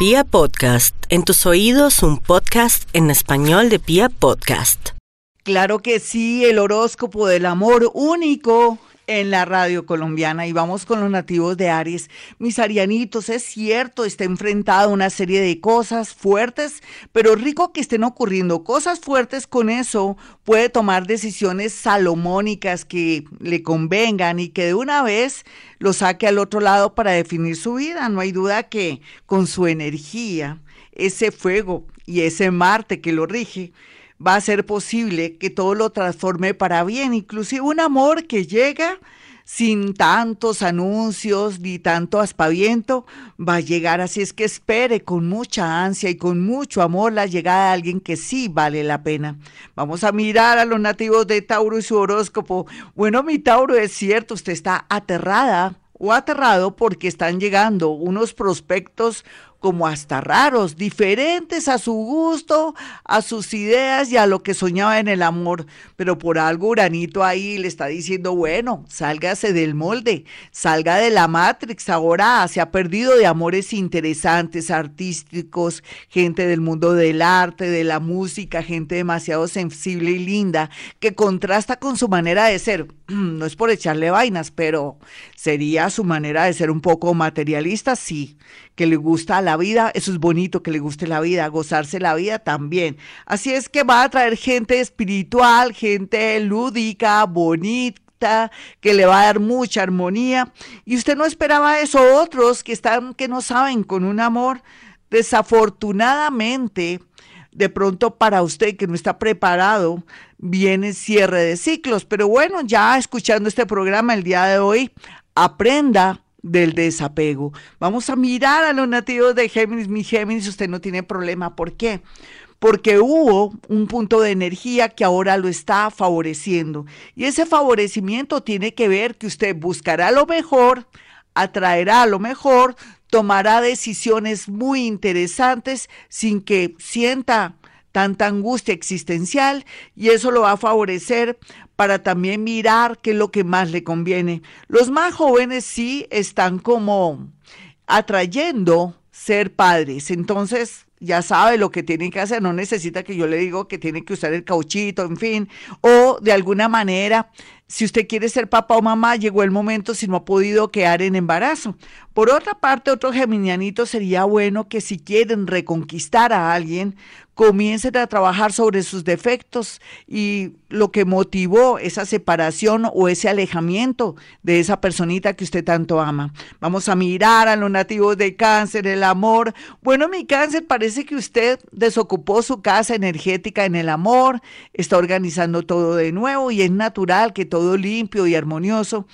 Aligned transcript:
Pia 0.00 0.24
Podcast, 0.24 0.96
en 1.10 1.24
tus 1.24 1.44
oídos 1.44 2.02
un 2.02 2.16
podcast 2.16 2.88
en 2.94 3.10
español 3.10 3.68
de 3.68 3.78
Pia 3.78 4.08
Podcast. 4.08 4.92
Claro 5.42 5.80
que 5.80 6.00
sí, 6.00 6.42
el 6.46 6.58
horóscopo 6.58 7.26
del 7.26 7.44
amor 7.44 7.90
único 7.92 8.78
en 9.10 9.32
la 9.32 9.44
radio 9.44 9.86
colombiana 9.86 10.46
y 10.46 10.52
vamos 10.52 10.86
con 10.86 11.00
los 11.00 11.10
nativos 11.10 11.56
de 11.56 11.68
Aries. 11.68 12.08
Mis 12.38 12.60
arianitos, 12.60 13.28
es 13.28 13.42
cierto, 13.42 14.04
está 14.04 14.22
enfrentado 14.22 14.88
a 14.88 14.92
una 14.92 15.10
serie 15.10 15.40
de 15.40 15.60
cosas 15.60 16.14
fuertes, 16.14 16.80
pero 17.10 17.34
rico 17.34 17.72
que 17.72 17.80
estén 17.80 18.04
ocurriendo 18.04 18.62
cosas 18.62 19.00
fuertes 19.00 19.48
con 19.48 19.68
eso, 19.68 20.16
puede 20.44 20.68
tomar 20.68 21.08
decisiones 21.08 21.72
salomónicas 21.72 22.84
que 22.84 23.24
le 23.40 23.64
convengan 23.64 24.38
y 24.38 24.50
que 24.50 24.66
de 24.66 24.74
una 24.74 25.02
vez 25.02 25.44
lo 25.80 25.92
saque 25.92 26.28
al 26.28 26.38
otro 26.38 26.60
lado 26.60 26.94
para 26.94 27.10
definir 27.10 27.56
su 27.56 27.74
vida. 27.74 28.08
No 28.08 28.20
hay 28.20 28.30
duda 28.30 28.68
que 28.68 29.00
con 29.26 29.48
su 29.48 29.66
energía, 29.66 30.60
ese 30.92 31.32
fuego 31.32 31.84
y 32.06 32.20
ese 32.20 32.52
Marte 32.52 33.00
que 33.00 33.12
lo 33.12 33.26
rige, 33.26 33.72
va 34.24 34.34
a 34.34 34.40
ser 34.40 34.66
posible 34.66 35.36
que 35.36 35.50
todo 35.50 35.74
lo 35.74 35.90
transforme 35.90 36.54
para 36.54 36.84
bien, 36.84 37.14
inclusive 37.14 37.62
un 37.62 37.80
amor 37.80 38.26
que 38.26 38.46
llega 38.46 38.98
sin 39.44 39.94
tantos 39.94 40.62
anuncios 40.62 41.58
ni 41.58 41.80
tanto 41.80 42.20
aspaviento, 42.20 43.04
va 43.36 43.56
a 43.56 43.60
llegar. 43.60 44.00
Así 44.00 44.20
es 44.20 44.32
que 44.32 44.44
espere 44.44 45.02
con 45.02 45.28
mucha 45.28 45.84
ansia 45.84 46.08
y 46.08 46.16
con 46.16 46.40
mucho 46.40 46.82
amor 46.82 47.12
la 47.12 47.26
llegada 47.26 47.66
de 47.66 47.72
alguien 47.72 48.00
que 48.00 48.16
sí 48.16 48.46
vale 48.46 48.84
la 48.84 49.02
pena. 49.02 49.38
Vamos 49.74 50.04
a 50.04 50.12
mirar 50.12 50.58
a 50.58 50.64
los 50.64 50.78
nativos 50.78 51.26
de 51.26 51.42
Tauro 51.42 51.78
y 51.78 51.82
su 51.82 51.96
horóscopo. 51.96 52.68
Bueno, 52.94 53.24
mi 53.24 53.40
Tauro, 53.40 53.74
es 53.74 53.90
cierto, 53.92 54.34
usted 54.34 54.52
está 54.52 54.86
aterrada 54.88 55.80
o 55.92 56.12
aterrado 56.12 56.76
porque 56.76 57.08
están 57.08 57.40
llegando 57.40 57.90
unos 57.90 58.32
prospectos 58.34 59.24
como 59.60 59.86
hasta 59.86 60.22
raros, 60.22 60.76
diferentes 60.76 61.68
a 61.68 61.78
su 61.78 61.92
gusto, 61.92 62.74
a 63.04 63.20
sus 63.20 63.52
ideas 63.52 64.10
y 64.10 64.16
a 64.16 64.26
lo 64.26 64.42
que 64.42 64.54
soñaba 64.54 64.98
en 64.98 65.06
el 65.06 65.22
amor. 65.22 65.66
Pero 65.96 66.18
por 66.18 66.38
algo 66.38 66.68
Uranito 66.68 67.22
ahí 67.22 67.58
le 67.58 67.68
está 67.68 67.86
diciendo, 67.86 68.34
bueno, 68.34 68.84
sálgase 68.88 69.52
del 69.52 69.74
molde, 69.74 70.24
salga 70.50 70.96
de 70.96 71.10
la 71.10 71.28
Matrix, 71.28 71.90
ahora 71.90 72.48
se 72.48 72.60
ha 72.60 72.70
perdido 72.70 73.16
de 73.16 73.26
amores 73.26 73.74
interesantes, 73.74 74.70
artísticos, 74.70 75.84
gente 76.08 76.46
del 76.46 76.62
mundo 76.62 76.94
del 76.94 77.20
arte, 77.20 77.68
de 77.68 77.84
la 77.84 78.00
música, 78.00 78.62
gente 78.62 78.94
demasiado 78.94 79.46
sensible 79.46 80.12
y 80.12 80.18
linda, 80.20 80.70
que 80.98 81.14
contrasta 81.14 81.78
con 81.78 81.98
su 81.98 82.08
manera 82.08 82.46
de 82.46 82.58
ser. 82.58 82.88
No 83.30 83.46
es 83.46 83.56
por 83.56 83.70
echarle 83.70 84.10
vainas, 84.10 84.50
pero 84.50 84.98
sería 85.34 85.90
su 85.90 86.04
manera 86.04 86.44
de 86.44 86.52
ser 86.52 86.70
un 86.70 86.80
poco 86.80 87.12
materialista, 87.14 87.96
sí 87.96 88.38
que 88.80 88.86
le 88.86 88.96
gusta 88.96 89.42
la 89.42 89.49
vida, 89.56 89.90
eso 89.94 90.10
es 90.12 90.18
bonito, 90.18 90.62
que 90.62 90.70
le 90.70 90.78
guste 90.78 91.06
la 91.06 91.20
vida, 91.20 91.46
gozarse 91.48 92.00
la 92.00 92.14
vida 92.14 92.38
también. 92.38 92.96
Así 93.26 93.52
es 93.52 93.68
que 93.68 93.82
va 93.82 94.02
a 94.02 94.10
traer 94.10 94.36
gente 94.36 94.80
espiritual, 94.80 95.72
gente 95.72 96.38
lúdica, 96.40 97.24
bonita, 97.24 98.50
que 98.80 98.94
le 98.94 99.06
va 99.06 99.22
a 99.22 99.26
dar 99.26 99.40
mucha 99.40 99.82
armonía. 99.82 100.52
Y 100.84 100.96
usted 100.96 101.16
no 101.16 101.24
esperaba 101.24 101.80
eso. 101.80 102.00
Otros 102.20 102.62
que 102.62 102.72
están, 102.72 103.14
que 103.14 103.28
no 103.28 103.40
saben, 103.40 103.82
con 103.82 104.04
un 104.04 104.20
amor, 104.20 104.62
desafortunadamente, 105.10 107.00
de 107.52 107.68
pronto 107.68 108.16
para 108.16 108.42
usted 108.42 108.76
que 108.76 108.86
no 108.86 108.94
está 108.94 109.18
preparado, 109.18 110.04
viene 110.38 110.92
cierre 110.92 111.42
de 111.42 111.56
ciclos. 111.56 112.04
Pero 112.04 112.28
bueno, 112.28 112.60
ya 112.62 112.96
escuchando 112.98 113.48
este 113.48 113.66
programa 113.66 114.14
el 114.14 114.22
día 114.22 114.44
de 114.44 114.58
hoy, 114.58 114.90
aprenda 115.34 116.22
del 116.42 116.72
desapego. 116.72 117.52
Vamos 117.78 118.10
a 118.10 118.16
mirar 118.16 118.64
a 118.64 118.72
los 118.72 118.88
nativos 118.88 119.34
de 119.34 119.48
Géminis. 119.48 119.88
Mi 119.88 120.04
Géminis, 120.04 120.48
usted 120.48 120.68
no 120.68 120.80
tiene 120.80 121.02
problema. 121.02 121.56
¿Por 121.56 121.72
qué? 121.72 122.02
Porque 122.58 122.98
hubo 122.98 123.54
un 123.68 123.86
punto 123.86 124.20
de 124.20 124.32
energía 124.32 124.90
que 124.90 125.04
ahora 125.04 125.36
lo 125.36 125.48
está 125.48 125.90
favoreciendo. 125.90 126.86
Y 127.14 127.24
ese 127.24 127.46
favorecimiento 127.46 128.42
tiene 128.42 128.74
que 128.74 128.88
ver 128.88 129.16
que 129.16 129.26
usted 129.26 129.56
buscará 129.56 130.10
lo 130.10 130.26
mejor, 130.26 130.86
atraerá 131.34 132.04
lo 132.06 132.18
mejor, 132.18 132.76
tomará 133.08 133.60
decisiones 133.60 134.48
muy 134.48 134.86
interesantes 134.86 135.88
sin 136.08 136.42
que 136.42 136.74
sienta 136.78 137.56
tanta 137.92 138.26
angustia 138.26 138.74
existencial 138.74 139.64
y 139.96 140.08
eso 140.08 140.30
lo 140.30 140.42
va 140.42 140.52
a 140.52 140.56
favorecer 140.56 141.38
para 141.76 142.02
también 142.02 142.44
mirar 142.44 142.98
qué 142.98 143.10
es 143.10 143.16
lo 143.16 143.30
que 143.30 143.44
más 143.44 143.70
le 143.70 143.82
conviene. 143.82 144.42
Los 144.68 144.90
más 144.90 145.14
jóvenes 145.14 145.64
sí 145.64 146.06
están 146.10 146.58
como 146.58 147.28
atrayendo 147.86 148.94
ser 149.10 149.52
padres, 149.52 150.10
entonces 150.10 150.86
ya 151.00 151.22
sabe 151.22 151.56
lo 151.56 151.70
que 151.70 151.82
tienen 151.82 152.10
que 152.10 152.20
hacer, 152.20 152.42
no 152.42 152.52
necesita 152.52 153.02
que 153.02 153.16
yo 153.16 153.26
le 153.26 153.38
diga 153.38 153.66
que 153.66 153.78
tiene 153.78 154.04
que 154.04 154.12
usar 154.12 154.34
el 154.34 154.44
cauchito, 154.44 155.02
en 155.02 155.16
fin, 155.16 155.48
o 155.80 156.18
de 156.20 156.32
alguna 156.32 156.68
manera, 156.68 157.30
si 157.66 157.86
usted 157.86 158.06
quiere 158.06 158.28
ser 158.28 158.48
papá 158.48 158.76
o 158.76 158.82
mamá, 158.82 159.16
llegó 159.16 159.42
el 159.42 159.50
momento 159.50 159.94
si 159.94 160.06
no 160.06 160.16
ha 160.16 160.24
podido 160.26 160.70
quedar 160.70 161.00
en 161.00 161.16
embarazo. 161.16 161.74
Por 162.12 162.28
otra 162.30 162.54
parte, 162.54 162.90
otro 162.90 163.12
geminianito 163.12 163.86
sería 163.86 164.24
bueno 164.24 164.68
que 164.68 164.80
si 164.82 164.98
quieren 164.98 165.46
reconquistar 165.46 166.32
a 166.32 166.52
alguien, 166.52 166.96
comiencen 167.40 167.96
a 167.96 168.06
trabajar 168.06 168.52
sobre 168.52 168.82
sus 168.82 169.02
defectos 169.02 169.80
y 170.06 170.50
lo 170.68 170.92
que 170.92 171.06
motivó 171.06 171.78
esa 171.78 172.04
separación 172.04 172.86
o 172.92 173.08
ese 173.08 173.30
alejamiento 173.30 174.14
de 174.42 174.60
esa 174.60 174.82
personita 174.82 175.32
que 175.32 175.44
usted 175.44 175.64
tanto 175.64 176.02
ama. 176.02 176.34
Vamos 176.60 176.90
a 176.90 176.96
mirar 176.96 177.48
a 177.48 177.56
los 177.56 177.70
nativos 177.70 178.18
de 178.18 178.36
cáncer, 178.36 178.86
el 178.86 179.02
amor. 179.02 179.54
Bueno, 179.80 180.06
mi 180.06 180.26
cáncer, 180.26 180.66
parece 180.66 181.06
que 181.06 181.16
usted 181.16 181.58
desocupó 181.72 182.42
su 182.42 182.60
casa 182.60 182.94
energética 182.94 183.64
en 183.64 183.74
el 183.74 183.88
amor, 183.88 184.42
está 184.74 184.98
organizando 184.98 185.62
todo 185.62 185.96
de 185.96 186.12
nuevo 186.12 186.50
y 186.50 186.60
es 186.60 186.70
natural 186.70 187.32
que 187.32 187.46
todo 187.46 187.78
limpio 187.78 188.26
y 188.26 188.34
armonioso 188.34 189.06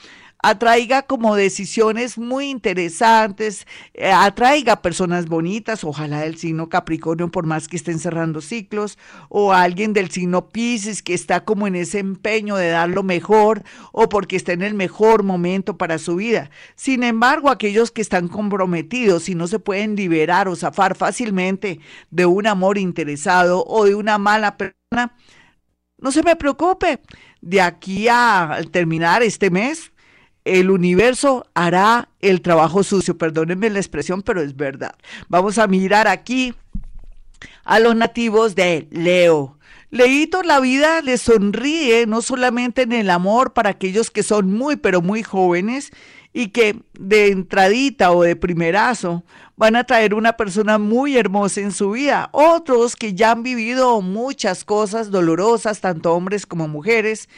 atraiga 0.48 1.02
como 1.02 1.34
decisiones 1.34 2.18
muy 2.18 2.50
interesantes, 2.50 3.66
eh, 3.94 4.12
atraiga 4.12 4.80
personas 4.80 5.26
bonitas, 5.26 5.82
ojalá 5.82 6.20
del 6.20 6.38
signo 6.38 6.68
Capricornio, 6.68 7.32
por 7.32 7.46
más 7.46 7.66
que 7.66 7.76
estén 7.76 7.98
cerrando 7.98 8.40
ciclos, 8.40 8.96
o 9.28 9.52
alguien 9.52 9.92
del 9.92 10.08
signo 10.10 10.48
Pisces 10.50 11.02
que 11.02 11.14
está 11.14 11.44
como 11.44 11.66
en 11.66 11.74
ese 11.74 11.98
empeño 11.98 12.54
de 12.54 12.68
dar 12.68 12.88
lo 12.88 13.02
mejor, 13.02 13.64
o 13.90 14.08
porque 14.08 14.36
está 14.36 14.52
en 14.52 14.62
el 14.62 14.74
mejor 14.74 15.24
momento 15.24 15.76
para 15.76 15.98
su 15.98 16.14
vida. 16.14 16.50
Sin 16.76 17.02
embargo, 17.02 17.50
aquellos 17.50 17.90
que 17.90 18.02
están 18.02 18.28
comprometidos 18.28 19.28
y 19.28 19.34
no 19.34 19.48
se 19.48 19.58
pueden 19.58 19.96
liberar 19.96 20.46
o 20.46 20.54
zafar 20.54 20.96
fácilmente 20.96 21.80
de 22.10 22.26
un 22.26 22.46
amor 22.46 22.78
interesado 22.78 23.64
o 23.66 23.84
de 23.84 23.96
una 23.96 24.18
mala 24.18 24.56
persona, 24.56 25.16
no 25.98 26.12
se 26.12 26.22
me 26.22 26.36
preocupe. 26.36 27.00
De 27.40 27.60
aquí 27.60 28.06
a 28.08 28.60
terminar 28.70 29.22
este 29.22 29.50
mes, 29.50 29.92
el 30.46 30.70
universo 30.70 31.44
hará 31.54 32.08
el 32.20 32.40
trabajo 32.40 32.84
sucio. 32.84 33.18
Perdónenme 33.18 33.68
la 33.68 33.80
expresión, 33.80 34.22
pero 34.22 34.40
es 34.40 34.56
verdad. 34.56 34.94
Vamos 35.28 35.58
a 35.58 35.66
mirar 35.66 36.06
aquí 36.06 36.54
a 37.64 37.80
los 37.80 37.96
nativos 37.96 38.54
de 38.54 38.86
Leo. 38.90 39.58
Leíto, 39.90 40.42
la 40.44 40.60
vida 40.60 41.02
le 41.02 41.18
sonríe 41.18 42.06
no 42.06 42.22
solamente 42.22 42.82
en 42.82 42.92
el 42.92 43.10
amor 43.10 43.54
para 43.54 43.70
aquellos 43.70 44.10
que 44.10 44.22
son 44.22 44.52
muy, 44.52 44.76
pero 44.76 45.02
muy 45.02 45.24
jóvenes 45.24 45.90
y 46.32 46.48
que 46.48 46.78
de 46.98 47.28
entradita 47.28 48.12
o 48.12 48.22
de 48.22 48.36
primerazo 48.36 49.24
van 49.56 49.74
a 49.74 49.84
traer 49.84 50.14
una 50.14 50.36
persona 50.36 50.78
muy 50.78 51.16
hermosa 51.16 51.60
en 51.60 51.72
su 51.72 51.92
vida. 51.92 52.28
Otros 52.32 52.94
que 52.94 53.14
ya 53.14 53.32
han 53.32 53.42
vivido 53.42 54.00
muchas 54.00 54.64
cosas 54.64 55.10
dolorosas, 55.10 55.80
tanto 55.80 56.12
hombres 56.12 56.46
como 56.46 56.68
mujeres, 56.68 57.28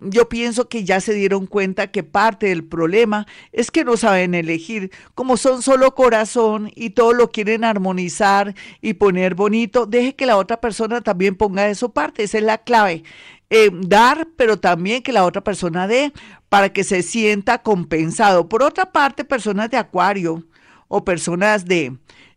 yo 0.00 0.28
pienso 0.28 0.68
que 0.68 0.84
ya 0.84 1.00
se 1.00 1.12
dieron 1.12 1.46
cuenta 1.46 1.90
que 1.90 2.02
parte 2.02 2.46
del 2.46 2.64
problema 2.64 3.26
es 3.52 3.70
que 3.70 3.84
no 3.84 3.96
saben 3.96 4.34
elegir, 4.34 4.90
como 5.14 5.36
son 5.36 5.62
solo 5.62 5.94
corazón 5.94 6.70
y 6.74 6.90
todo 6.90 7.12
lo 7.12 7.30
quieren 7.30 7.64
armonizar 7.64 8.54
y 8.80 8.94
poner 8.94 9.34
bonito, 9.34 9.86
deje 9.86 10.14
que 10.14 10.26
la 10.26 10.36
otra 10.36 10.60
persona 10.60 11.00
también 11.00 11.34
ponga 11.34 11.64
de 11.64 11.74
su 11.74 11.92
parte, 11.92 12.22
esa 12.22 12.38
es 12.38 12.44
la 12.44 12.58
clave. 12.58 13.02
Eh, 13.50 13.70
dar, 13.72 14.28
pero 14.36 14.58
también 14.58 15.02
que 15.02 15.12
la 15.12 15.24
otra 15.24 15.42
persona 15.42 15.88
dé 15.88 16.12
para 16.50 16.70
que 16.70 16.84
se 16.84 17.02
sienta 17.02 17.62
compensado. 17.62 18.48
Por 18.48 18.62
otra 18.62 18.92
parte, 18.92 19.24
personas 19.24 19.70
de 19.70 19.78
Acuario 19.78 20.44
o 20.88 21.04
personas 21.04 21.64
de 21.64 21.96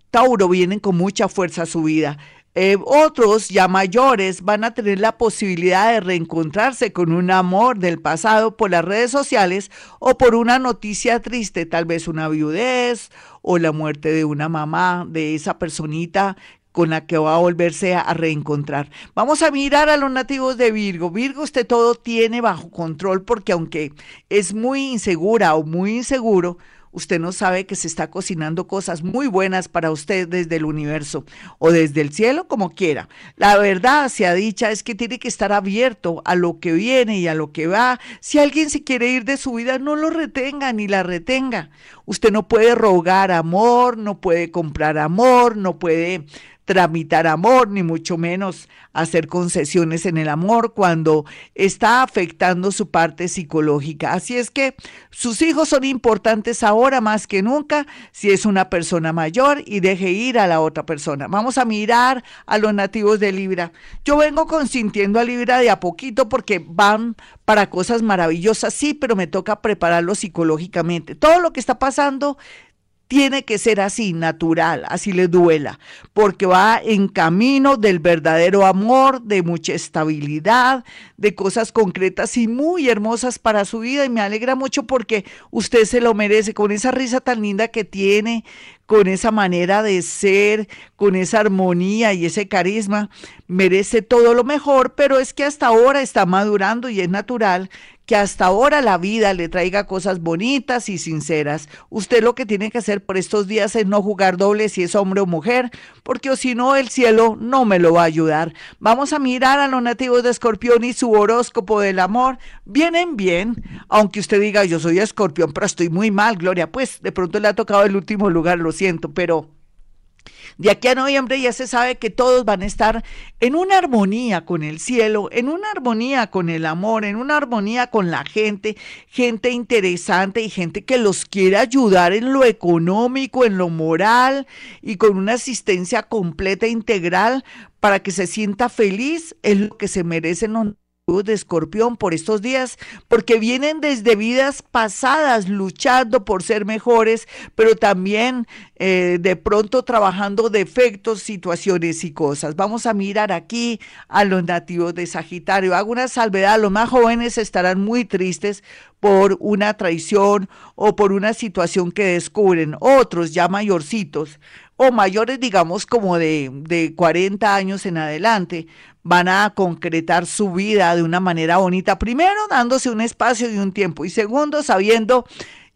Tauro 0.09 0.47
vienen 0.47 0.79
con 0.79 0.95
mucha 0.95 1.27
fuerza 1.27 1.63
a 1.63 1.65
su 1.65 1.83
vida. 1.83 2.17
Eh, 2.53 2.77
otros 2.83 3.47
ya 3.47 3.69
mayores 3.69 4.41
van 4.41 4.65
a 4.65 4.73
tener 4.73 4.99
la 4.99 5.17
posibilidad 5.17 5.93
de 5.93 6.01
reencontrarse 6.01 6.91
con 6.91 7.13
un 7.13 7.31
amor 7.31 7.79
del 7.79 8.01
pasado 8.01 8.57
por 8.57 8.71
las 8.71 8.83
redes 8.83 9.09
sociales 9.09 9.71
o 9.99 10.17
por 10.17 10.35
una 10.35 10.59
noticia 10.59 11.21
triste, 11.21 11.65
tal 11.65 11.85
vez 11.85 12.09
una 12.09 12.27
viudez 12.27 13.09
o 13.41 13.57
la 13.57 13.71
muerte 13.71 14.11
de 14.11 14.25
una 14.25 14.49
mamá, 14.49 15.05
de 15.07 15.33
esa 15.33 15.59
personita 15.59 16.35
con 16.73 16.89
la 16.89 17.05
que 17.05 17.17
va 17.17 17.35
a 17.35 17.39
volverse 17.39 17.95
a 17.95 18.13
reencontrar. 18.13 18.89
Vamos 19.15 19.41
a 19.43 19.51
mirar 19.51 19.89
a 19.89 19.95
los 19.95 20.11
nativos 20.11 20.57
de 20.57 20.71
Virgo. 20.71 21.09
Virgo 21.09 21.43
usted 21.43 21.65
todo 21.65 21.95
tiene 21.95 22.41
bajo 22.41 22.69
control 22.69 23.23
porque 23.23 23.53
aunque 23.53 23.93
es 24.29 24.53
muy 24.53 24.91
insegura 24.91 25.55
o 25.55 25.63
muy 25.63 25.97
inseguro, 25.97 26.57
usted 26.91 27.19
no 27.19 27.31
sabe 27.31 27.65
que 27.65 27.75
se 27.75 27.87
está 27.87 28.09
cocinando 28.09 28.67
cosas 28.67 29.03
muy 29.03 29.27
buenas 29.27 29.67
para 29.67 29.91
usted 29.91 30.27
desde 30.27 30.57
el 30.57 30.65
universo 30.65 31.25
o 31.59 31.71
desde 31.71 32.01
el 32.01 32.13
cielo, 32.13 32.47
como 32.47 32.71
quiera. 32.71 33.09
La 33.35 33.57
verdad, 33.57 34.09
sea 34.09 34.33
dicha, 34.33 34.71
es 34.71 34.83
que 34.83 34.95
tiene 34.95 35.19
que 35.19 35.27
estar 35.27 35.51
abierto 35.51 36.21
a 36.25 36.35
lo 36.35 36.59
que 36.59 36.73
viene 36.73 37.19
y 37.19 37.27
a 37.27 37.35
lo 37.35 37.51
que 37.51 37.67
va. 37.67 37.99
Si 38.19 38.39
alguien 38.39 38.69
se 38.69 38.83
quiere 38.83 39.09
ir 39.09 39.25
de 39.25 39.37
su 39.37 39.53
vida, 39.53 39.79
no 39.79 39.95
lo 39.95 40.09
retenga 40.09 40.73
ni 40.73 40.87
la 40.87 41.03
retenga. 41.03 41.69
Usted 42.05 42.31
no 42.31 42.47
puede 42.47 42.75
rogar 42.75 43.31
amor, 43.31 43.97
no 43.97 44.19
puede 44.19 44.51
comprar 44.51 44.97
amor, 44.97 45.57
no 45.57 45.79
puede 45.79 46.25
tramitar 46.71 47.27
amor, 47.27 47.67
ni 47.67 47.83
mucho 47.83 48.17
menos 48.17 48.69
hacer 48.93 49.27
concesiones 49.27 50.05
en 50.05 50.17
el 50.17 50.29
amor 50.29 50.73
cuando 50.73 51.25
está 51.53 52.01
afectando 52.01 52.71
su 52.71 52.89
parte 52.89 53.27
psicológica. 53.27 54.13
Así 54.13 54.37
es 54.37 54.49
que 54.51 54.75
sus 55.09 55.41
hijos 55.41 55.67
son 55.67 55.83
importantes 55.83 56.63
ahora 56.63 57.01
más 57.01 57.27
que 57.27 57.41
nunca 57.41 57.87
si 58.13 58.31
es 58.31 58.45
una 58.45 58.69
persona 58.69 59.11
mayor 59.11 59.61
y 59.65 59.81
deje 59.81 60.11
ir 60.11 60.39
a 60.39 60.47
la 60.47 60.61
otra 60.61 60.85
persona. 60.85 61.27
Vamos 61.27 61.57
a 61.57 61.65
mirar 61.65 62.23
a 62.45 62.57
los 62.57 62.73
nativos 62.73 63.19
de 63.19 63.33
Libra. 63.33 63.73
Yo 64.05 64.15
vengo 64.15 64.47
consintiendo 64.47 65.19
a 65.19 65.25
Libra 65.25 65.59
de 65.59 65.69
a 65.69 65.81
poquito 65.81 66.29
porque 66.29 66.63
van 66.65 67.17
para 67.43 67.69
cosas 67.69 68.01
maravillosas, 68.01 68.73
sí, 68.73 68.93
pero 68.93 69.17
me 69.17 69.27
toca 69.27 69.61
prepararlo 69.61 70.15
psicológicamente. 70.15 71.15
Todo 71.15 71.41
lo 71.41 71.51
que 71.51 71.59
está 71.59 71.79
pasando 71.79 72.37
tiene 73.11 73.43
que 73.43 73.57
ser 73.57 73.81
así, 73.81 74.13
natural, 74.13 74.85
así 74.87 75.11
le 75.11 75.27
duela, 75.27 75.79
porque 76.13 76.45
va 76.45 76.79
en 76.81 77.09
camino 77.09 77.75
del 77.75 77.99
verdadero 77.99 78.65
amor, 78.65 79.21
de 79.21 79.43
mucha 79.43 79.73
estabilidad, 79.73 80.85
de 81.17 81.35
cosas 81.35 81.73
concretas 81.73 82.37
y 82.37 82.47
muy 82.47 82.87
hermosas 82.87 83.37
para 83.37 83.65
su 83.65 83.79
vida. 83.79 84.05
Y 84.05 84.09
me 84.09 84.21
alegra 84.21 84.55
mucho 84.55 84.83
porque 84.83 85.25
usted 85.49 85.83
se 85.83 85.99
lo 85.99 86.13
merece, 86.13 86.53
con 86.53 86.71
esa 86.71 86.91
risa 86.91 87.19
tan 87.19 87.41
linda 87.41 87.67
que 87.67 87.83
tiene, 87.83 88.45
con 88.85 89.07
esa 89.07 89.29
manera 89.29 89.83
de 89.83 90.01
ser, 90.03 90.69
con 90.95 91.15
esa 91.17 91.41
armonía 91.41 92.13
y 92.13 92.25
ese 92.25 92.47
carisma, 92.47 93.09
merece 93.45 94.01
todo 94.01 94.33
lo 94.33 94.45
mejor, 94.45 94.95
pero 94.95 95.19
es 95.19 95.33
que 95.33 95.43
hasta 95.43 95.67
ahora 95.67 96.01
está 96.01 96.25
madurando 96.25 96.87
y 96.87 97.01
es 97.01 97.09
natural 97.09 97.69
que 98.11 98.17
hasta 98.17 98.47
ahora 98.47 98.81
la 98.81 98.97
vida 98.97 99.33
le 99.33 99.47
traiga 99.47 99.87
cosas 99.87 100.19
bonitas 100.19 100.89
y 100.89 100.97
sinceras. 100.97 101.69
Usted 101.89 102.21
lo 102.21 102.35
que 102.35 102.45
tiene 102.45 102.69
que 102.69 102.79
hacer 102.79 103.05
por 103.05 103.15
estos 103.15 103.47
días 103.47 103.73
es 103.77 103.85
no 103.85 104.01
jugar 104.01 104.35
doble 104.35 104.67
si 104.67 104.83
es 104.83 104.95
hombre 104.95 105.21
o 105.21 105.25
mujer, 105.25 105.71
porque 106.03 106.35
si 106.35 106.53
no 106.53 106.75
el 106.75 106.89
cielo 106.89 107.37
no 107.39 107.63
me 107.63 107.79
lo 107.79 107.93
va 107.93 108.01
a 108.01 108.07
ayudar. 108.07 108.53
Vamos 108.79 109.13
a 109.13 109.19
mirar 109.19 109.59
a 109.59 109.69
los 109.69 109.81
nativos 109.81 110.23
de 110.23 110.29
Escorpión 110.29 110.83
y 110.83 110.91
su 110.91 111.09
horóscopo 111.09 111.79
del 111.79 111.99
amor. 111.99 112.37
Vienen 112.65 113.15
bien, 113.15 113.63
aunque 113.87 114.19
usted 114.19 114.41
diga 114.41 114.65
yo 114.65 114.81
soy 114.81 114.99
Escorpión, 114.99 115.53
pero 115.53 115.65
estoy 115.65 115.87
muy 115.87 116.11
mal, 116.11 116.35
Gloria, 116.35 116.69
pues 116.69 117.01
de 117.01 117.13
pronto 117.13 117.39
le 117.39 117.47
ha 117.47 117.55
tocado 117.55 117.85
el 117.85 117.95
último 117.95 118.29
lugar, 118.29 118.59
lo 118.59 118.73
siento, 118.73 119.13
pero 119.13 119.47
de 120.57 120.71
aquí 120.71 120.87
a 120.87 120.95
noviembre 120.95 121.39
ya 121.39 121.53
se 121.53 121.67
sabe 121.67 121.97
que 121.97 122.09
todos 122.09 122.45
van 122.45 122.61
a 122.61 122.65
estar 122.65 123.03
en 123.39 123.55
una 123.55 123.77
armonía 123.77 124.45
con 124.45 124.63
el 124.63 124.79
cielo, 124.79 125.29
en 125.31 125.49
una 125.49 125.71
armonía 125.71 126.27
con 126.27 126.49
el 126.49 126.65
amor, 126.65 127.05
en 127.05 127.15
una 127.15 127.37
armonía 127.37 127.87
con 127.87 128.11
la 128.11 128.23
gente, 128.23 128.77
gente 129.07 129.49
interesante 129.49 130.41
y 130.41 130.49
gente 130.49 130.83
que 130.83 130.97
los 130.97 131.25
quiere 131.25 131.57
ayudar 131.57 132.13
en 132.13 132.33
lo 132.33 132.43
económico, 132.43 133.45
en 133.45 133.57
lo 133.57 133.69
moral 133.69 134.47
y 134.81 134.97
con 134.97 135.17
una 135.17 135.33
asistencia 135.33 136.03
completa 136.03 136.65
e 136.65 136.69
integral 136.69 137.43
para 137.79 137.99
que 137.99 138.11
se 138.11 138.27
sienta 138.27 138.69
feliz, 138.69 139.35
es 139.41 139.59
lo 139.59 139.77
que 139.77 139.87
se 139.87 140.03
merecen 140.03 140.53
los 140.53 140.67
de 141.19 141.33
escorpión 141.33 141.97
por 141.97 142.13
estos 142.13 142.41
días, 142.41 142.77
porque 143.07 143.39
vienen 143.39 143.81
desde 143.81 144.15
vidas 144.15 144.61
pasadas 144.61 145.49
luchando 145.49 146.23
por 146.23 146.41
ser 146.43 146.65
mejores, 146.65 147.27
pero 147.55 147.75
también 147.75 148.47
eh, 148.77 149.17
de 149.19 149.35
pronto 149.35 149.83
trabajando 149.83 150.49
defectos, 150.49 151.21
situaciones 151.21 152.03
y 152.03 152.11
cosas. 152.11 152.55
Vamos 152.55 152.85
a 152.85 152.93
mirar 152.93 153.31
aquí 153.31 153.79
a 154.07 154.23
los 154.23 154.43
nativos 154.43 154.95
de 154.95 155.05
Sagitario. 155.05 155.75
Hago 155.75 155.91
una 155.91 156.07
salvedad, 156.07 156.59
los 156.59 156.71
más 156.71 156.89
jóvenes 156.89 157.37
estarán 157.37 157.83
muy 157.83 158.05
tristes 158.05 158.63
por 159.01 159.35
una 159.39 159.73
traición 159.73 160.47
o 160.75 160.95
por 160.95 161.11
una 161.11 161.33
situación 161.33 161.91
que 161.91 162.05
descubren. 162.05 162.75
Otros 162.79 163.33
ya 163.33 163.47
mayorcitos 163.47 164.39
o 164.83 164.91
mayores, 164.91 165.39
digamos, 165.39 165.85
como 165.85 166.17
de, 166.17 166.49
de 166.51 166.95
40 166.95 167.55
años 167.55 167.85
en 167.85 167.97
adelante, 167.97 168.65
van 169.03 169.27
a 169.27 169.53
concretar 169.55 170.25
su 170.25 170.51
vida 170.53 170.95
de 170.95 171.03
una 171.03 171.19
manera 171.19 171.57
bonita. 171.57 171.99
Primero, 171.99 172.47
dándose 172.49 172.89
un 172.89 172.99
espacio 172.99 173.51
y 173.51 173.59
un 173.59 173.73
tiempo. 173.73 174.05
Y 174.05 174.09
segundo, 174.09 174.63
sabiendo 174.63 175.27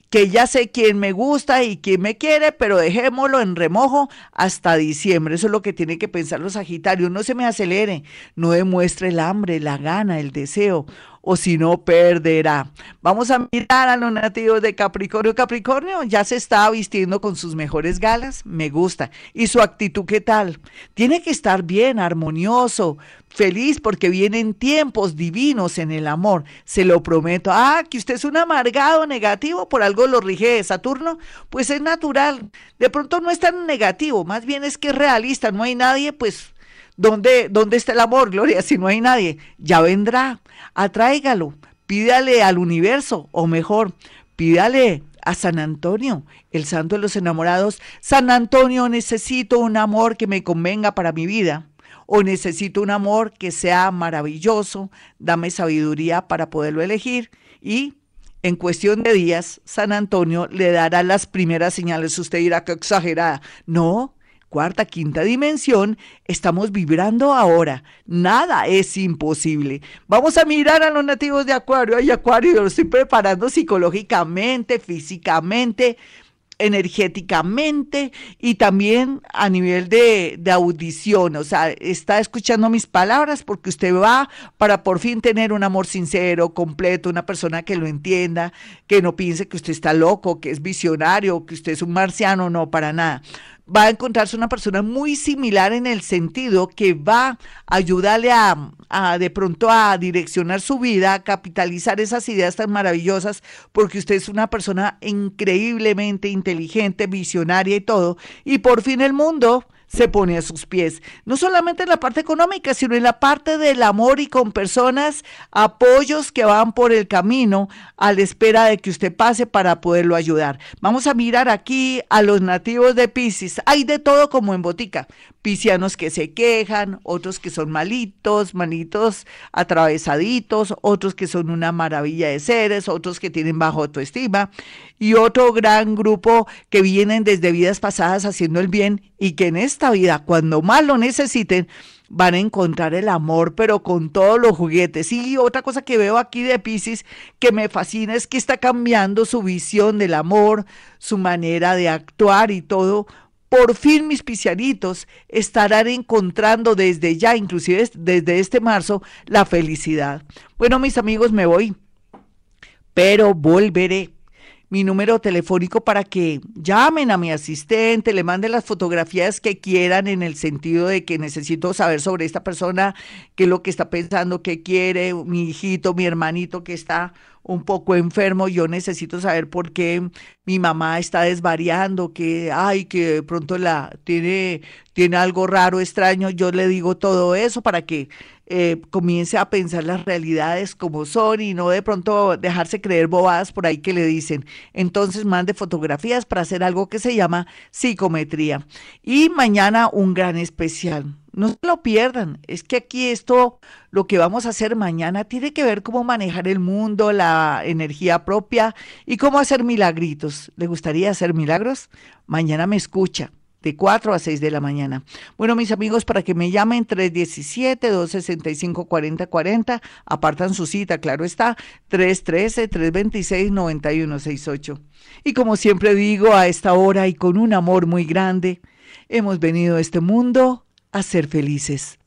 que 0.09 0.29
ya 0.29 0.47
sé 0.47 0.71
quién 0.71 0.97
me 0.97 1.11
gusta 1.11 1.63
y 1.63 1.77
quién 1.77 2.01
me 2.01 2.17
quiere, 2.17 2.51
pero 2.51 2.77
dejémoslo 2.77 3.41
en 3.41 3.55
remojo 3.55 4.09
hasta 4.31 4.75
diciembre. 4.75 5.35
Eso 5.35 5.47
es 5.47 5.51
lo 5.51 5.61
que 5.61 5.73
tienen 5.73 5.99
que 5.99 6.07
pensar 6.07 6.39
los 6.39 6.53
Sagitarios. 6.53 7.11
No 7.11 7.21
se 7.21 7.35
me 7.35 7.45
acelere, 7.45 8.03
no 8.35 8.51
demuestre 8.51 9.09
el 9.09 9.19
hambre, 9.19 9.59
la 9.59 9.77
gana, 9.77 10.19
el 10.19 10.31
deseo 10.31 10.87
o 11.27 11.35
si 11.35 11.57
no 11.57 11.83
perderá. 11.83 12.71
Vamos 13.01 13.31
a 13.31 13.47
mirar 13.51 13.89
a 13.89 13.97
los 13.97 14.11
nativos 14.11 14.61
de 14.61 14.75
Capricornio. 14.75 15.33
Capricornio 15.33 16.03
ya 16.03 16.23
se 16.23 16.35
está 16.35 16.69
vistiendo 16.69 17.19
con 17.19 17.35
sus 17.35 17.55
mejores 17.55 17.99
galas, 17.99 18.45
me 18.45 18.69
gusta. 18.69 19.09
¿Y 19.33 19.47
su 19.47 19.59
actitud 19.59 20.05
qué 20.05 20.21
tal? 20.21 20.59
Tiene 20.93 21.23
que 21.23 21.31
estar 21.31 21.63
bien, 21.63 21.97
armonioso, 21.97 22.99
feliz 23.27 23.81
porque 23.81 24.09
vienen 24.09 24.53
tiempos 24.53 25.15
divinos 25.15 25.79
en 25.79 25.91
el 25.91 26.05
amor, 26.05 26.43
se 26.63 26.85
lo 26.85 27.01
prometo. 27.01 27.49
Ah, 27.51 27.83
que 27.89 27.97
usted 27.97 28.13
es 28.13 28.23
un 28.23 28.37
amargado 28.37 29.07
negativo, 29.07 29.67
por 29.67 29.81
algo 29.81 30.05
lo 30.05 30.21
rige 30.21 30.63
Saturno, 30.63 31.17
pues 31.49 31.71
es 31.71 31.81
natural. 31.81 32.51
De 32.77 32.91
pronto 32.91 33.19
no 33.19 33.31
es 33.31 33.39
tan 33.39 33.65
negativo, 33.65 34.25
más 34.25 34.45
bien 34.45 34.63
es 34.63 34.77
que 34.77 34.89
es 34.89 34.95
realista, 34.95 35.51
no 35.51 35.63
hay 35.63 35.73
nadie, 35.73 36.13
pues 36.13 36.53
¿Dónde, 36.97 37.49
¿Dónde 37.49 37.77
está 37.77 37.91
el 37.91 37.99
amor, 37.99 38.31
Gloria? 38.31 38.61
Si 38.61 38.77
no 38.77 38.87
hay 38.87 39.01
nadie, 39.01 39.37
ya 39.57 39.81
vendrá. 39.81 40.41
Atráigalo, 40.73 41.53
pídale 41.85 42.41
al 42.41 42.57
universo, 42.57 43.27
o 43.31 43.47
mejor, 43.47 43.93
pídale 44.35 45.03
a 45.21 45.33
San 45.33 45.59
Antonio, 45.59 46.23
el 46.51 46.65
santo 46.65 46.95
de 46.95 47.01
los 47.01 47.15
enamorados. 47.15 47.81
San 47.99 48.29
Antonio, 48.29 48.87
necesito 48.87 49.59
un 49.59 49.75
amor 49.75 50.15
que 50.15 50.27
me 50.27 50.43
convenga 50.43 50.95
para 50.95 51.11
mi 51.11 51.25
vida. 51.25 51.67
O 52.07 52.21
necesito 52.21 52.81
un 52.81 52.91
amor 52.91 53.33
que 53.33 53.51
sea 53.51 53.89
maravilloso, 53.89 54.91
dame 55.17 55.49
sabiduría 55.49 56.27
para 56.27 56.51
poderlo 56.51 56.83
elegir. 56.83 57.31
Y 57.61 57.95
en 58.43 58.55
cuestión 58.55 59.01
de 59.01 59.11
días, 59.13 59.59
San 59.65 59.91
Antonio 59.91 60.47
le 60.51 60.71
dará 60.71 61.01
las 61.01 61.25
primeras 61.25 61.73
señales. 61.73 62.19
Usted 62.19 62.37
dirá 62.37 62.63
que 62.63 62.73
exagerada. 62.73 63.41
No, 63.65 64.14
cuarta, 64.55 64.85
quinta 64.85 65.23
dimensión, 65.23 65.97
estamos 66.23 66.71
vibrando 66.71 67.33
ahora. 67.33 67.83
Nada 68.05 68.67
es 68.67 68.95
imposible. 68.95 69.81
Vamos 70.07 70.37
a 70.37 70.45
mirar 70.45 70.81
a 70.81 70.91
los 70.91 71.03
nativos 71.03 71.45
de 71.45 71.51
Acuario. 71.51 71.97
Ay, 71.97 72.09
Acuario, 72.09 72.53
yo 72.53 72.61
lo 72.61 72.67
estoy 72.67 72.85
preparando 72.85 73.49
psicológicamente, 73.49 74.79
físicamente, 74.79 75.97
energéticamente 76.57 78.13
y 78.39 78.55
también 78.55 79.21
a 79.33 79.49
nivel 79.49 79.89
de, 79.89 80.37
de, 80.39 80.51
audición, 80.51 81.35
o 81.35 81.43
sea, 81.43 81.71
está 81.71 82.21
escuchando 82.21 82.69
mis 82.69 82.87
palabras 82.87 83.43
porque 83.43 83.69
usted 83.69 83.93
va 83.93 84.29
para 84.57 84.83
por 84.83 84.99
fin 84.99 85.19
tener 85.19 85.51
un 85.51 85.63
amor 85.63 85.85
sincero, 85.85 86.53
completo, 86.53 87.09
una 87.09 87.25
persona 87.25 87.63
que 87.63 87.75
lo 87.75 87.87
entienda, 87.87 88.53
que 88.87 89.01
no 89.01 89.17
piense 89.17 89.49
que 89.49 89.57
usted 89.57 89.71
está 89.71 89.91
loco, 89.91 90.39
que 90.39 90.49
es 90.49 90.61
visionario, 90.61 91.45
que 91.45 91.55
usted 91.55 91.73
es 91.73 91.81
un 91.81 91.91
marciano, 91.91 92.49
no, 92.49 92.71
para 92.71 92.93
nada 92.93 93.21
va 93.73 93.83
a 93.83 93.89
encontrarse 93.89 94.37
una 94.37 94.49
persona 94.49 94.81
muy 94.81 95.15
similar 95.15 95.73
en 95.73 95.87
el 95.87 96.01
sentido 96.01 96.67
que 96.67 96.93
va 96.93 97.27
a 97.29 97.75
ayudarle 97.75 98.31
a, 98.31 98.71
a, 98.89 99.17
de 99.17 99.29
pronto 99.29 99.69
a 99.69 99.97
direccionar 99.97 100.61
su 100.61 100.79
vida, 100.79 101.13
a 101.13 101.23
capitalizar 101.23 101.99
esas 101.99 102.27
ideas 102.29 102.55
tan 102.55 102.71
maravillosas, 102.71 103.43
porque 103.71 103.97
usted 103.97 104.15
es 104.15 104.29
una 104.29 104.47
persona 104.49 104.97
increíblemente 105.01 106.29
inteligente, 106.29 107.07
visionaria 107.07 107.75
y 107.75 107.81
todo, 107.81 108.17
y 108.43 108.59
por 108.59 108.81
fin 108.81 109.01
el 109.01 109.13
mundo 109.13 109.65
se 109.87 110.07
pone 110.07 110.37
a 110.37 110.41
sus 110.41 110.65
pies. 110.65 111.01
No 111.25 111.37
solamente 111.37 111.83
en 111.83 111.89
la 111.89 111.97
parte 111.97 112.19
económica, 112.19 112.73
sino 112.73 112.95
en 112.95 113.03
la 113.03 113.19
parte 113.19 113.57
del 113.57 113.83
amor 113.83 114.19
y 114.19 114.27
con 114.27 114.51
personas, 114.51 115.23
apoyos 115.51 116.31
que 116.31 116.45
van 116.45 116.73
por 116.73 116.91
el 116.91 117.07
camino 117.07 117.69
a 117.97 118.13
la 118.13 118.21
espera 118.21 118.65
de 118.65 118.77
que 118.77 118.89
usted 118.89 119.15
pase 119.15 119.45
para 119.45 119.81
poderlo 119.81 120.15
ayudar. 120.15 120.59
Vamos 120.81 121.07
a 121.07 121.13
mirar 121.13 121.49
aquí 121.49 122.01
a 122.09 122.21
los 122.21 122.41
nativos 122.41 122.95
de 122.95 123.07
Pisces. 123.07 123.61
Hay 123.65 123.83
de 123.83 123.99
todo 123.99 124.29
como 124.29 124.53
en 124.53 124.61
botica, 124.61 125.07
piscianos 125.45 125.95
que 125.95 126.09
se 126.09 126.33
quejan, 126.33 126.99
otros 127.03 127.39
que 127.39 127.51
son 127.51 127.69
malitos, 127.69 128.55
manitos 128.55 129.27
atravesaditos, 129.51 130.73
otros 130.81 131.13
que 131.13 131.27
son 131.27 131.51
una 131.51 131.71
maravilla 131.71 132.29
de 132.29 132.39
seres, 132.39 132.89
otros 132.89 133.19
que 133.19 133.29
tienen 133.29 133.59
bajo 133.59 133.83
autoestima 133.83 134.49
y 134.97 135.13
otro 135.13 135.53
gran 135.53 135.93
grupo 135.93 136.47
que 136.71 136.81
vienen 136.81 137.23
desde 137.23 137.51
vidas 137.51 137.79
pasadas 137.79 138.25
haciendo 138.25 138.59
el 138.59 138.69
bien 138.69 139.03
y 139.19 139.33
que 139.33 139.45
en 139.45 139.57
esta 139.57 139.91
vida, 139.91 140.23
cuando 140.25 140.63
más 140.63 140.83
lo 140.83 140.97
necesiten, 140.97 141.67
van 142.09 142.33
a 142.33 142.39
encontrar 142.39 142.95
el 142.95 143.07
amor, 143.07 143.53
pero 143.53 143.83
con 143.83 144.09
todos 144.09 144.39
los 144.39 144.57
juguetes. 144.57 145.11
Y 145.11 145.37
otra 145.37 145.61
cosa 145.61 145.83
que 145.83 145.99
veo 145.99 146.17
aquí 146.17 146.41
de 146.41 146.57
Pisces 146.57 147.05
que 147.37 147.51
me 147.51 147.69
fascina 147.69 148.15
es 148.15 148.25
que 148.25 148.37
está 148.37 148.57
cambiando 148.57 149.25
su 149.25 149.43
visión 149.43 149.99
del 149.99 150.15
amor, 150.15 150.65
su 150.97 151.19
manera 151.19 151.75
de 151.75 151.89
actuar 151.89 152.49
y 152.49 152.63
todo. 152.63 153.05
Por 153.57 153.73
fin 153.73 154.09
mis 154.09 154.21
piscianitos 154.21 155.07
estarán 155.29 155.87
encontrando 155.87 156.75
desde 156.75 157.15
ya, 157.15 157.37
inclusive 157.37 157.89
desde 157.93 158.39
este 158.39 158.59
marzo, 158.59 159.01
la 159.27 159.45
felicidad. 159.45 160.23
Bueno, 160.57 160.77
mis 160.77 160.97
amigos, 160.97 161.31
me 161.31 161.45
voy, 161.45 161.73
pero 162.93 163.33
volveré 163.33 164.14
mi 164.75 164.83
número 164.83 165.19
telefónico 165.19 165.85
para 165.85 166.03
que 166.03 166.41
llamen 166.53 167.09
a 167.09 167.17
mi 167.17 167.31
asistente, 167.31 168.11
le 168.11 168.25
manden 168.25 168.51
las 168.51 168.65
fotografías 168.65 169.39
que 169.39 169.57
quieran 169.57 170.05
en 170.07 170.21
el 170.21 170.35
sentido 170.35 170.87
de 170.87 171.05
que 171.05 171.17
necesito 171.17 171.73
saber 171.73 172.01
sobre 172.01 172.25
esta 172.25 172.43
persona, 172.43 172.93
qué 173.35 173.45
es 173.45 173.49
lo 173.49 173.63
que 173.63 173.69
está 173.69 173.89
pensando, 173.89 174.41
qué 174.41 174.63
quiere, 174.63 175.13
mi 175.13 175.43
hijito, 175.43 175.93
mi 175.93 176.05
hermanito 176.05 176.65
que 176.65 176.73
está 176.73 177.13
un 177.41 177.63
poco 177.63 177.95
enfermo, 177.95 178.49
yo 178.49 178.67
necesito 178.67 179.21
saber 179.21 179.49
por 179.49 179.71
qué 179.71 180.09
mi 180.45 180.59
mamá 180.59 180.99
está 180.99 181.21
desvariando, 181.21 182.11
que 182.11 182.51
ay, 182.51 182.83
que 182.83 183.13
de 183.13 183.23
pronto 183.23 183.57
la 183.57 183.97
tiene 184.03 184.61
tiene 184.91 185.15
algo 185.15 185.47
raro, 185.47 185.79
extraño, 185.79 186.29
yo 186.29 186.51
le 186.51 186.67
digo 186.67 186.97
todo 186.97 187.35
eso 187.35 187.61
para 187.61 187.83
que 187.83 188.09
eh, 188.47 188.81
comience 188.91 189.37
a 189.37 189.49
pensar 189.49 189.83
las 189.83 190.05
realidades 190.05 190.75
como 190.75 191.05
son 191.05 191.41
y 191.41 191.53
no 191.53 191.69
de 191.69 191.81
pronto 191.81 192.37
dejarse 192.37 192.79
creer 192.81 193.07
bobadas 193.07 193.51
por 193.51 193.65
ahí 193.65 193.79
que 193.79 193.93
le 193.93 194.05
dicen. 194.05 194.45
Entonces 194.73 195.25
mande 195.25 195.53
fotografías 195.53 196.25
para 196.25 196.41
hacer 196.41 196.63
algo 196.63 196.87
que 196.87 196.99
se 196.99 197.15
llama 197.15 197.47
psicometría. 197.71 198.67
Y 199.01 199.29
mañana 199.29 199.89
un 199.91 200.13
gran 200.13 200.37
especial. 200.37 201.15
No 201.33 201.49
se 201.49 201.57
lo 201.63 201.81
pierdan. 201.83 202.39
Es 202.47 202.63
que 202.63 202.77
aquí 202.77 203.07
esto, 203.07 203.59
lo 203.91 204.07
que 204.07 204.17
vamos 204.17 204.45
a 204.45 204.49
hacer 204.49 204.75
mañana, 204.75 205.25
tiene 205.25 205.51
que 205.51 205.65
ver 205.65 205.83
cómo 205.83 206.03
manejar 206.03 206.47
el 206.47 206.59
mundo, 206.59 207.11
la 207.11 207.61
energía 207.65 208.23
propia 208.23 208.73
y 209.05 209.17
cómo 209.17 209.39
hacer 209.39 209.63
milagritos. 209.63 210.51
¿Le 210.55 210.67
gustaría 210.67 211.11
hacer 211.11 211.33
milagros? 211.33 211.89
Mañana 212.25 212.67
me 212.67 212.77
escucha 212.77 213.31
de 213.65 213.75
4 213.75 214.13
a 214.13 214.19
6 214.19 214.39
de 214.39 214.51
la 214.51 214.61
mañana. 214.61 215.03
Bueno, 215.37 215.55
mis 215.55 215.71
amigos, 215.71 216.05
para 216.05 216.21
que 216.21 216.35
me 216.35 216.51
llamen 216.51 216.85
317-265-4040, 216.87 219.81
apartan 220.05 220.53
su 220.53 220.67
cita, 220.67 220.99
claro 220.99 221.25
está, 221.25 221.57
313-326-9168. 221.89 224.79
Y 225.23 225.33
como 225.33 225.55
siempre 225.55 225.95
digo, 225.95 226.35
a 226.35 226.45
esta 226.47 226.75
hora 226.75 227.07
y 227.07 227.15
con 227.15 227.37
un 227.37 227.53
amor 227.53 227.87
muy 227.87 228.05
grande, 228.05 228.61
hemos 229.09 229.39
venido 229.39 229.77
a 229.77 229.81
este 229.81 229.99
mundo 229.99 230.67
a 230.91 231.01
ser 231.01 231.25
felices. 231.27 231.97